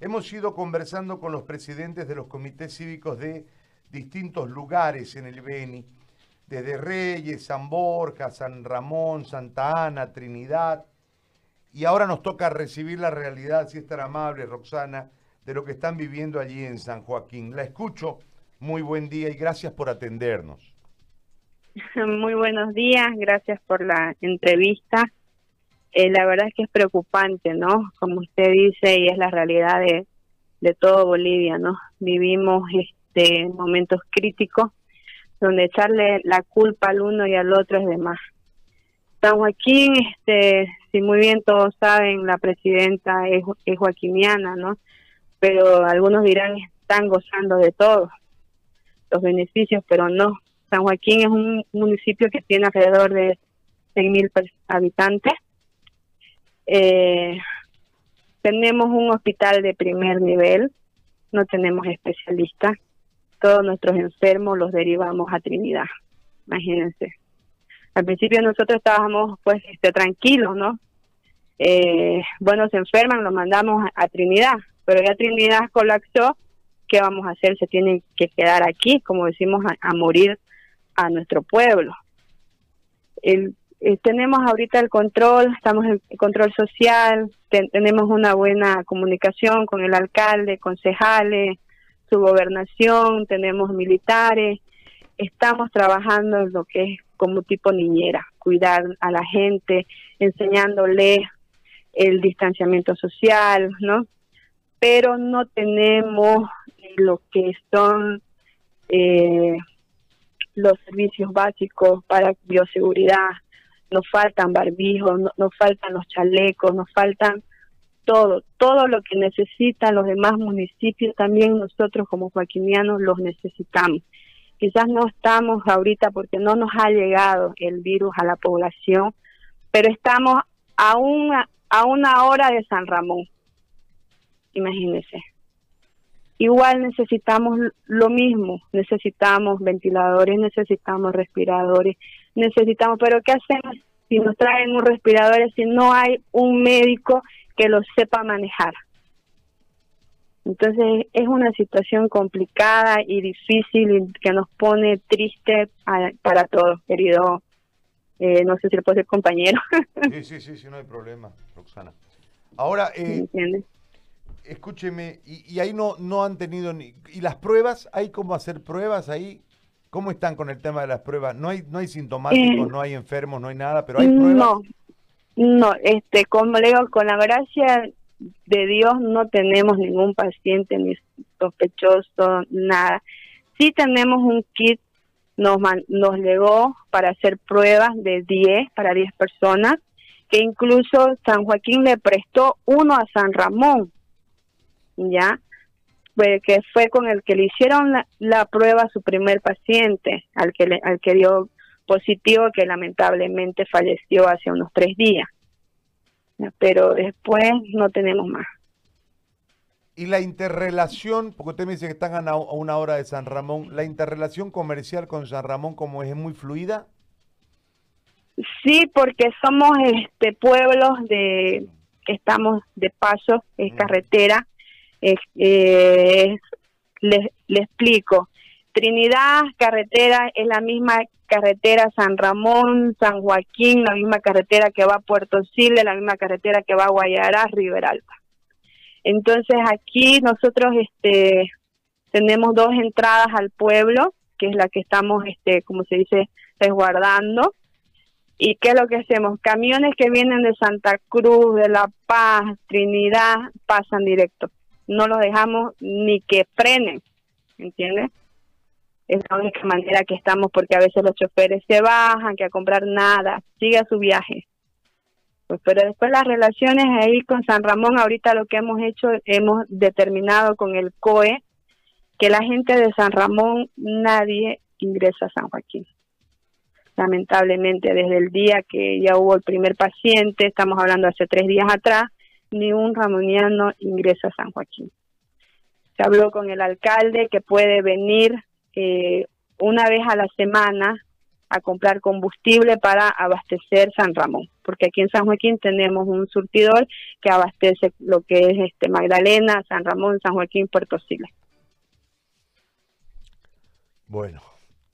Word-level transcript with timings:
Hemos 0.00 0.32
ido 0.32 0.54
conversando 0.54 1.20
con 1.20 1.30
los 1.30 1.44
presidentes 1.44 2.08
de 2.08 2.16
los 2.16 2.26
comités 2.26 2.76
cívicos 2.76 3.16
de 3.18 3.46
distintos 3.88 4.50
lugares 4.50 5.14
en 5.14 5.26
el 5.26 5.40
Beni, 5.40 5.86
desde 6.48 6.76
Reyes, 6.76 7.46
San 7.46 7.70
Borja, 7.70 8.30
San 8.30 8.64
Ramón, 8.64 9.24
Santa 9.24 9.86
Ana, 9.86 10.12
Trinidad, 10.12 10.84
y 11.72 11.84
ahora 11.84 12.06
nos 12.06 12.22
toca 12.22 12.50
recibir 12.50 12.98
la 12.98 13.10
realidad, 13.10 13.68
si 13.68 13.78
es 13.78 13.86
tan 13.86 14.00
amable, 14.00 14.46
Roxana, 14.46 15.10
de 15.44 15.54
lo 15.54 15.64
que 15.64 15.72
están 15.72 15.96
viviendo 15.96 16.40
allí 16.40 16.64
en 16.64 16.78
San 16.78 17.02
Joaquín. 17.02 17.54
La 17.54 17.62
escucho, 17.62 18.18
muy 18.58 18.82
buen 18.82 19.08
día 19.08 19.28
y 19.28 19.34
gracias 19.34 19.72
por 19.72 19.88
atendernos. 19.88 20.74
Muy 21.96 22.34
buenos 22.34 22.72
días, 22.72 23.08
gracias 23.16 23.60
por 23.66 23.84
la 23.84 24.16
entrevista. 24.20 25.04
Eh, 25.94 26.10
la 26.10 26.26
verdad 26.26 26.48
es 26.48 26.54
que 26.54 26.64
es 26.64 26.70
preocupante, 26.70 27.54
¿no? 27.54 27.90
Como 28.00 28.20
usted 28.20 28.50
dice, 28.50 28.98
y 28.98 29.06
es 29.06 29.16
la 29.16 29.30
realidad 29.30 29.80
de, 29.80 30.06
de 30.60 30.74
todo 30.74 31.06
Bolivia, 31.06 31.56
¿no? 31.56 31.78
Vivimos 32.00 32.68
este 32.72 33.48
momentos 33.48 34.00
críticos 34.10 34.72
donde 35.40 35.66
echarle 35.66 36.20
la 36.24 36.42
culpa 36.42 36.88
al 36.88 37.00
uno 37.00 37.28
y 37.28 37.36
al 37.36 37.52
otro 37.52 37.78
es 37.78 37.86
de 37.86 37.96
más. 37.96 38.18
San 39.20 39.36
Joaquín, 39.36 39.94
este, 39.94 40.66
si 40.90 41.00
muy 41.00 41.18
bien 41.18 41.42
todos 41.46 41.74
saben, 41.78 42.26
la 42.26 42.38
presidenta 42.38 43.28
es, 43.28 43.44
es 43.64 43.78
joaquiniana, 43.78 44.56
¿no? 44.56 44.76
Pero 45.38 45.84
algunos 45.84 46.24
dirán 46.24 46.56
están 46.80 47.08
gozando 47.08 47.56
de 47.58 47.70
todos 47.70 48.10
los 49.12 49.22
beneficios, 49.22 49.84
pero 49.88 50.08
no. 50.08 50.38
San 50.70 50.82
Joaquín 50.82 51.20
es 51.20 51.28
un 51.28 51.64
municipio 51.72 52.28
que 52.32 52.42
tiene 52.42 52.66
alrededor 52.66 53.12
de 53.12 53.38
6.000 53.94 54.50
habitantes 54.66 55.34
eh, 56.66 57.38
tenemos 58.42 58.86
un 58.86 59.10
hospital 59.10 59.62
de 59.62 59.74
primer 59.74 60.20
nivel, 60.20 60.70
no 61.32 61.44
tenemos 61.46 61.86
especialistas. 61.86 62.72
Todos 63.40 63.64
nuestros 63.64 63.96
enfermos 63.96 64.58
los 64.58 64.72
derivamos 64.72 65.32
a 65.32 65.40
Trinidad, 65.40 65.86
imagínense. 66.46 67.14
Al 67.94 68.04
principio 68.04 68.42
nosotros 68.42 68.76
estábamos 68.76 69.38
pues 69.42 69.62
este, 69.70 69.92
tranquilos, 69.92 70.56
¿no? 70.56 70.78
Eh, 71.58 72.22
bueno, 72.40 72.68
se 72.68 72.78
enferman, 72.78 73.22
los 73.22 73.32
mandamos 73.32 73.84
a, 73.94 74.08
Trinidad, 74.08 74.54
pero 74.84 75.00
ya 75.04 75.14
Trinidad 75.14 75.70
colapsó, 75.70 76.36
¿qué 76.88 77.00
vamos 77.00 77.26
a 77.26 77.30
hacer? 77.30 77.56
Se 77.58 77.66
tienen 77.66 78.02
que 78.16 78.28
quedar 78.28 78.62
aquí, 78.68 79.00
como 79.00 79.26
decimos, 79.26 79.64
a, 79.64 79.88
a 79.88 79.94
morir 79.94 80.38
a 80.96 81.10
nuestro 81.10 81.42
pueblo. 81.42 81.94
El 83.22 83.54
eh, 83.86 83.98
tenemos 83.98 84.38
ahorita 84.46 84.80
el 84.80 84.88
control, 84.88 85.52
estamos 85.54 85.84
en 85.84 86.00
control 86.16 86.50
social, 86.56 87.30
tenemos 87.70 88.04
una 88.08 88.34
buena 88.34 88.82
comunicación 88.84 89.66
con 89.66 89.84
el 89.84 89.92
alcalde, 89.92 90.56
concejales, 90.56 91.58
su 92.08 92.18
gobernación, 92.18 93.26
tenemos 93.26 93.74
militares, 93.74 94.60
estamos 95.18 95.70
trabajando 95.70 96.38
en 96.38 96.52
lo 96.54 96.64
que 96.64 96.94
es 96.94 96.98
como 97.18 97.42
tipo 97.42 97.72
niñera, 97.72 98.26
cuidar 98.38 98.84
a 99.00 99.10
la 99.10 99.22
gente, 99.26 99.86
enseñándole 100.18 101.28
el 101.92 102.22
distanciamiento 102.22 102.96
social, 102.96 103.70
¿no? 103.80 104.06
Pero 104.78 105.18
no 105.18 105.44
tenemos 105.44 106.48
lo 106.96 107.20
que 107.30 107.52
son 107.70 108.22
eh, 108.88 109.58
los 110.54 110.72
servicios 110.86 111.30
básicos 111.34 112.02
para 112.06 112.32
bioseguridad, 112.44 113.28
nos 113.94 114.08
faltan 114.10 114.52
barbijos, 114.52 115.20
nos 115.36 115.56
faltan 115.56 115.94
los 115.94 116.06
chalecos, 116.08 116.74
nos 116.74 116.90
faltan 116.92 117.42
todo, 118.04 118.42
todo 118.58 118.86
lo 118.88 119.00
que 119.02 119.16
necesitan 119.16 119.94
los 119.94 120.04
demás 120.04 120.32
municipios, 120.32 121.14
también 121.14 121.58
nosotros 121.58 122.08
como 122.08 122.30
joaquinianos 122.30 123.00
los 123.00 123.18
necesitamos. 123.18 124.02
Quizás 124.58 124.86
no 124.88 125.06
estamos 125.06 125.62
ahorita 125.66 126.10
porque 126.10 126.38
no 126.38 126.54
nos 126.56 126.70
ha 126.78 126.90
llegado 126.90 127.54
el 127.56 127.80
virus 127.80 128.12
a 128.16 128.24
la 128.24 128.36
población, 128.36 129.14
pero 129.70 129.90
estamos 129.90 130.42
a 130.76 130.98
una, 130.98 131.48
a 131.70 131.86
una 131.86 132.24
hora 132.24 132.50
de 132.50 132.64
San 132.64 132.86
Ramón. 132.86 133.28
Imagínense. 134.54 135.22
Igual 136.38 136.82
necesitamos 136.82 137.58
lo 137.86 138.10
mismo, 138.10 138.60
necesitamos 138.72 139.60
ventiladores, 139.60 140.36
necesitamos 140.38 141.12
respiradores, 141.12 141.96
necesitamos, 142.34 142.98
pero 142.98 143.20
¿qué 143.22 143.32
hacemos 143.32 143.76
si 144.08 144.18
nos 144.18 144.36
traen 144.36 144.70
un 144.70 144.84
respirador 144.84 145.52
si 145.54 145.64
no 145.64 145.92
hay 145.92 146.22
un 146.32 146.62
médico 146.62 147.22
que 147.56 147.68
lo 147.68 147.80
sepa 147.96 148.22
manejar? 148.22 148.74
Entonces 150.44 151.06
es 151.12 151.26
una 151.26 151.50
situación 151.52 152.08
complicada 152.08 152.98
y 153.06 153.22
difícil 153.22 154.12
que 154.20 154.32
nos 154.32 154.48
pone 154.58 154.98
triste 155.08 155.70
para 156.22 156.44
todos, 156.44 156.80
querido. 156.86 157.42
Eh, 158.18 158.44
no 158.44 158.56
sé 158.58 158.68
si 158.68 158.76
le 158.76 158.82
puedo 158.82 158.96
decir 158.96 159.06
compañero. 159.06 159.60
Sí, 160.12 160.22
sí, 160.22 160.40
sí, 160.40 160.56
sí, 160.56 160.68
no 160.68 160.76
hay 160.76 160.84
problema, 160.84 161.32
Roxana. 161.56 161.92
Ahora, 162.56 162.90
eh, 162.94 163.26
escúcheme, 164.44 165.20
y, 165.24 165.58
ahí 165.58 165.72
no, 165.72 165.96
no 165.98 166.24
han 166.24 166.36
tenido 166.36 166.72
ni... 166.72 166.94
¿Y 167.08 167.20
las 167.20 167.36
pruebas? 167.36 167.88
¿Hay 167.92 168.10
cómo 168.10 168.34
hacer 168.34 168.60
pruebas 168.60 169.08
ahí? 169.08 169.40
¿Cómo 169.94 170.10
están 170.10 170.34
con 170.34 170.50
el 170.50 170.60
tema 170.60 170.80
de 170.80 170.88
las 170.88 171.02
pruebas? 171.02 171.36
No 171.36 171.50
hay, 171.50 171.62
no 171.70 171.78
hay 171.78 171.86
sintomáticos, 171.86 172.66
eh, 172.66 172.68
no 172.68 172.80
hay 172.80 172.94
enfermos, 172.94 173.40
no 173.40 173.46
hay 173.46 173.54
nada, 173.54 173.86
pero 173.86 174.00
hay 174.00 174.08
pruebas. 174.08 174.34
No, 174.34 174.62
no, 175.36 175.72
este, 175.84 176.24
como 176.24 176.58
le 176.58 176.66
digo, 176.66 176.90
con 176.90 177.06
la 177.06 177.16
gracia 177.16 177.88
de 178.18 178.66
Dios 178.66 178.94
no 178.98 179.28
tenemos 179.28 179.78
ningún 179.78 180.16
paciente 180.16 180.78
ni 180.78 180.96
sospechoso, 181.38 182.42
nada. 182.50 183.04
Sí 183.56 183.70
tenemos 183.70 184.20
un 184.20 184.44
kit, 184.52 184.80
nos, 185.36 185.58
nos 185.86 186.16
llegó 186.16 186.76
para 186.90 187.10
hacer 187.10 187.38
pruebas 187.38 187.90
de 187.94 188.24
10, 188.26 188.72
para 188.74 188.94
10 188.94 189.12
personas, 189.12 189.76
que 190.28 190.38
incluso 190.38 191.16
San 191.24 191.44
Joaquín 191.44 191.84
le 191.84 191.98
prestó 191.98 192.56
uno 192.64 192.94
a 192.94 193.06
San 193.14 193.32
Ramón, 193.32 193.92
¿ya? 194.96 195.38
Que 196.16 196.60
fue 196.72 196.88
con 196.88 197.06
el 197.08 197.22
que 197.22 197.34
le 197.34 197.46
hicieron 197.46 197.92
la, 198.18 198.44
prueba 198.46 198.82
a 198.82 198.88
su 198.88 199.02
primer 199.02 199.40
paciente, 199.40 200.24
al 200.34 200.52
que, 200.52 200.66
le, 200.66 200.80
al 200.82 201.00
que 201.00 201.14
dio 201.14 201.48
positivo, 201.86 202.46
que 202.52 202.66
lamentablemente 202.66 203.66
falleció 203.66 204.28
hace 204.28 204.50
unos 204.50 204.70
tres 204.72 204.96
días. 204.96 205.28
Pero 206.58 206.94
después 206.94 207.50
no 207.72 207.90
tenemos 207.90 208.26
más. 208.26 208.46
Y 209.96 210.06
la 210.06 210.20
interrelación, 210.20 211.32
porque 211.32 211.50
usted 211.50 211.66
me 211.66 211.72
dice 211.72 211.86
que 211.86 211.92
están 211.92 212.28
a 212.28 212.34
una 212.36 212.78
hora 212.78 212.96
de 212.96 213.04
San 213.04 213.26
Ramón, 213.26 213.76
¿la 213.76 213.84
interrelación 213.84 214.50
comercial 214.50 215.06
con 215.06 215.26
San 215.26 215.44
Ramón 215.44 215.74
como 215.74 216.02
es, 216.02 216.14
muy 216.16 216.32
fluida? 216.32 216.88
Sí, 218.64 218.90
porque 218.92 219.30
somos 219.40 219.70
este 219.84 220.32
pueblos 220.32 220.98
de 221.08 221.68
que 222.04 222.12
estamos 222.12 222.62
de 222.74 222.90
paso, 222.98 223.44
es 223.56 223.72
mm. 223.72 223.76
carretera, 223.76 224.46
eh, 225.34 226.36
les, 227.00 227.28
explico. 227.48 228.28
Trinidad, 228.72 229.42
carretera, 229.56 230.30
es 230.34 230.46
la 230.46 230.60
misma 230.60 230.98
carretera 231.26 231.90
San 231.94 232.16
Ramón, 232.16 232.96
San 232.98 233.20
Joaquín, 233.20 233.84
la 233.84 233.94
misma 233.94 234.18
carretera 234.18 234.70
que 234.70 234.84
va 234.84 234.96
a 234.96 235.00
Puerto 235.00 235.38
Chile, 235.52 235.84
la 235.84 235.94
misma 235.94 236.16
carretera 236.16 236.62
que 236.62 236.74
va 236.74 236.84
a 236.84 236.90
Guayará, 236.90 237.46
Riberalta. 237.52 238.12
Entonces 239.04 239.56
aquí 239.70 240.20
nosotros 240.20 240.74
este 240.80 241.50
tenemos 242.10 242.54
dos 242.54 242.70
entradas 242.72 243.28
al 243.34 243.50
pueblo, 243.50 244.14
que 244.38 244.48
es 244.48 244.54
la 244.54 244.68
que 244.68 244.80
estamos, 244.80 245.24
este, 245.26 245.62
como 245.62 245.84
se 245.84 245.96
dice, 245.96 246.28
resguardando. 246.58 247.54
¿Y 248.38 248.56
qué 248.56 248.70
es 248.70 248.80
lo 248.80 248.86
que 248.86 248.96
hacemos? 248.96 249.40
Camiones 249.40 249.94
que 249.96 250.10
vienen 250.10 250.42
de 250.42 250.54
Santa 250.54 250.98
Cruz, 251.08 251.56
de 251.56 251.68
La 251.68 251.90
Paz, 252.06 252.42
Trinidad, 252.68 253.36
pasan 253.66 254.04
directo 254.04 254.50
no 254.86 255.06
los 255.06 255.18
dejamos 255.18 255.74
ni 255.80 256.20
que 256.20 256.46
frenen, 256.54 257.02
¿entiendes? 257.58 258.10
Es 259.08 259.22
la 259.30 259.36
única 259.36 259.60
manera 259.64 260.04
que 260.04 260.14
estamos 260.14 260.50
porque 260.52 260.76
a 260.76 260.80
veces 260.80 261.02
los 261.02 261.14
choferes 261.14 261.62
se 261.68 261.80
bajan, 261.80 262.36
que 262.36 262.44
a 262.44 262.50
comprar 262.50 262.82
nada, 262.86 263.42
sigue 263.58 263.80
su 263.88 263.98
viaje. 263.98 264.46
Pues, 265.46 265.60
pero 265.62 265.86
después 265.86 266.10
las 266.10 266.24
relaciones 266.24 266.86
ahí 267.00 267.20
con 267.22 267.42
San 267.44 267.62
Ramón, 267.62 267.98
ahorita 267.98 268.34
lo 268.34 268.46
que 268.46 268.56
hemos 268.56 268.80
hecho, 268.80 269.08
hemos 269.24 269.64
determinado 269.68 270.56
con 270.56 270.74
el 270.74 270.92
COE 270.98 271.42
que 272.18 272.30
la 272.30 272.42
gente 272.42 272.76
de 272.76 272.92
San 272.96 273.12
Ramón, 273.12 273.68
nadie 273.76 274.60
ingresa 274.78 275.26
a 275.26 275.30
San 275.30 275.48
Joaquín. 275.48 275.86
Lamentablemente, 276.96 277.92
desde 277.92 278.16
el 278.16 278.30
día 278.30 278.62
que 278.68 279.00
ya 279.00 279.16
hubo 279.16 279.34
el 279.34 279.42
primer 279.42 279.74
paciente, 279.74 280.46
estamos 280.46 280.78
hablando 280.78 281.08
hace 281.08 281.26
tres 281.26 281.46
días 281.46 281.66
atrás, 281.68 282.04
ni 282.54 282.72
un 282.72 282.94
ramoniano 282.94 283.72
ingresa 283.78 284.28
a 284.28 284.34
San 284.36 284.50
Joaquín. 284.52 284.90
Se 285.96 286.02
habló 286.02 286.30
con 286.30 286.50
el 286.50 286.60
alcalde 286.60 287.28
que 287.30 287.40
puede 287.40 287.82
venir 287.82 288.34
eh, 288.74 289.26
una 289.58 289.88
vez 289.88 290.02
a 290.08 290.16
la 290.16 290.26
semana 290.36 290.96
a 291.48 291.60
comprar 291.60 292.00
combustible 292.00 292.78
para 292.78 293.08
abastecer 293.08 293.92
San 293.96 294.14
Ramón, 294.14 294.48
porque 294.62 294.86
aquí 294.86 295.02
en 295.02 295.08
San 295.08 295.24
Joaquín 295.24 295.58
tenemos 295.58 296.06
un 296.08 296.26
surtidor 296.28 296.86
que 297.20 297.30
abastece 297.30 297.92
lo 297.98 298.22
que 298.22 298.38
es 298.38 298.72
este 298.72 298.88
Magdalena, 298.88 299.62
San 299.68 299.84
Ramón, 299.84 300.18
San 300.22 300.34
Joaquín, 300.34 300.68
Puerto 300.68 300.98
Siles. 300.98 301.30
Bueno, 304.06 304.40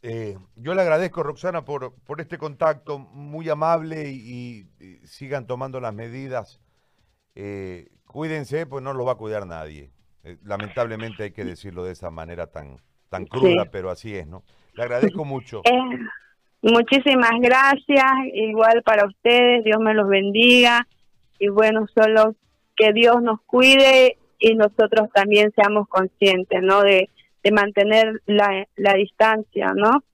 eh, 0.02 0.38
yo 0.56 0.74
le 0.74 0.82
agradezco, 0.82 1.22
Roxana, 1.22 1.64
por, 1.64 1.94
por 2.04 2.20
este 2.20 2.38
contacto 2.38 2.98
muy 2.98 3.48
amable 3.48 4.10
y, 4.10 4.66
sigan 5.04 5.46
tomando 5.46 5.80
las 5.80 5.94
medidas. 5.94 6.60
Eh, 7.42 7.88
cuídense, 8.06 8.66
pues 8.66 8.84
no 8.84 8.92
los 8.92 9.06
va 9.06 9.12
a 9.12 9.14
cuidar 9.14 9.46
nadie. 9.46 9.90
Eh, 10.24 10.36
lamentablemente 10.44 11.22
hay 11.22 11.30
que 11.30 11.42
decirlo 11.42 11.84
de 11.84 11.92
esa 11.92 12.10
manera 12.10 12.48
tan, 12.48 12.76
tan 13.08 13.24
cruda, 13.24 13.64
pero 13.72 13.88
así 13.88 14.14
es, 14.14 14.26
¿no? 14.26 14.42
Le 14.74 14.82
agradezco 14.82 15.24
mucho. 15.24 15.62
muchísimas 16.62 17.40
gracias, 17.40 18.12
igual 18.34 18.82
para 18.84 19.06
ustedes, 19.06 19.64
Dios 19.64 19.80
me 19.80 19.94
los 19.94 20.06
bendiga 20.06 20.86
y 21.38 21.48
bueno, 21.48 21.86
solo 21.94 22.34
que 22.76 22.92
Dios 22.92 23.22
nos 23.22 23.40
cuide 23.46 24.18
y 24.38 24.54
nosotros 24.54 25.08
también 25.14 25.50
seamos 25.56 25.88
conscientes, 25.88 26.60
¿no? 26.62 26.82
De, 26.82 27.08
de 27.42 27.52
mantener 27.52 28.20
la, 28.26 28.68
la 28.76 28.92
distancia, 28.92 29.72
¿no? 29.74 30.04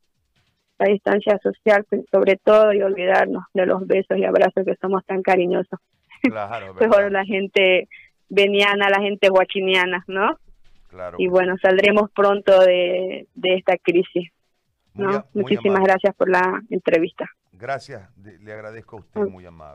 La 0.79 0.87
distancia 0.87 1.41
social 1.43 1.85
sobre 2.13 2.37
todo 2.37 2.73
y 2.73 2.83
olvidarnos 2.83 3.47
de 3.53 3.67
los 3.67 3.85
besos 3.85 4.17
y 4.17 4.25
abrazos 4.25 4.65
que 4.65 4.77
somos 4.81 5.05
tan 5.07 5.23
cariñosos. 5.23 5.81
Claro, 6.23 6.75
Mejor 6.81 7.13
la 7.13 7.25
gente 7.25 7.89
veniana, 8.29 8.89
la 8.89 9.01
gente 9.01 9.29
guachiniana, 9.29 10.05
¿no? 10.07 10.39
Claro. 10.89 11.17
Y 11.19 11.29
bueno, 11.29 11.57
saldremos 11.61 12.11
pronto 12.11 12.61
de, 12.61 13.27
de 13.35 13.55
esta 13.55 13.77
crisis. 13.77 14.31
¿no? 14.97 15.25
Muchísimas 15.35 15.83
gracias 15.83 16.15
por 16.15 16.29
la 16.29 16.63
entrevista. 16.71 17.27
Gracias, 17.53 18.09
le 18.17 18.53
agradezco 18.53 18.97
a 18.97 19.01
usted, 19.01 19.21
muy 19.23 19.47
amable. 19.47 19.75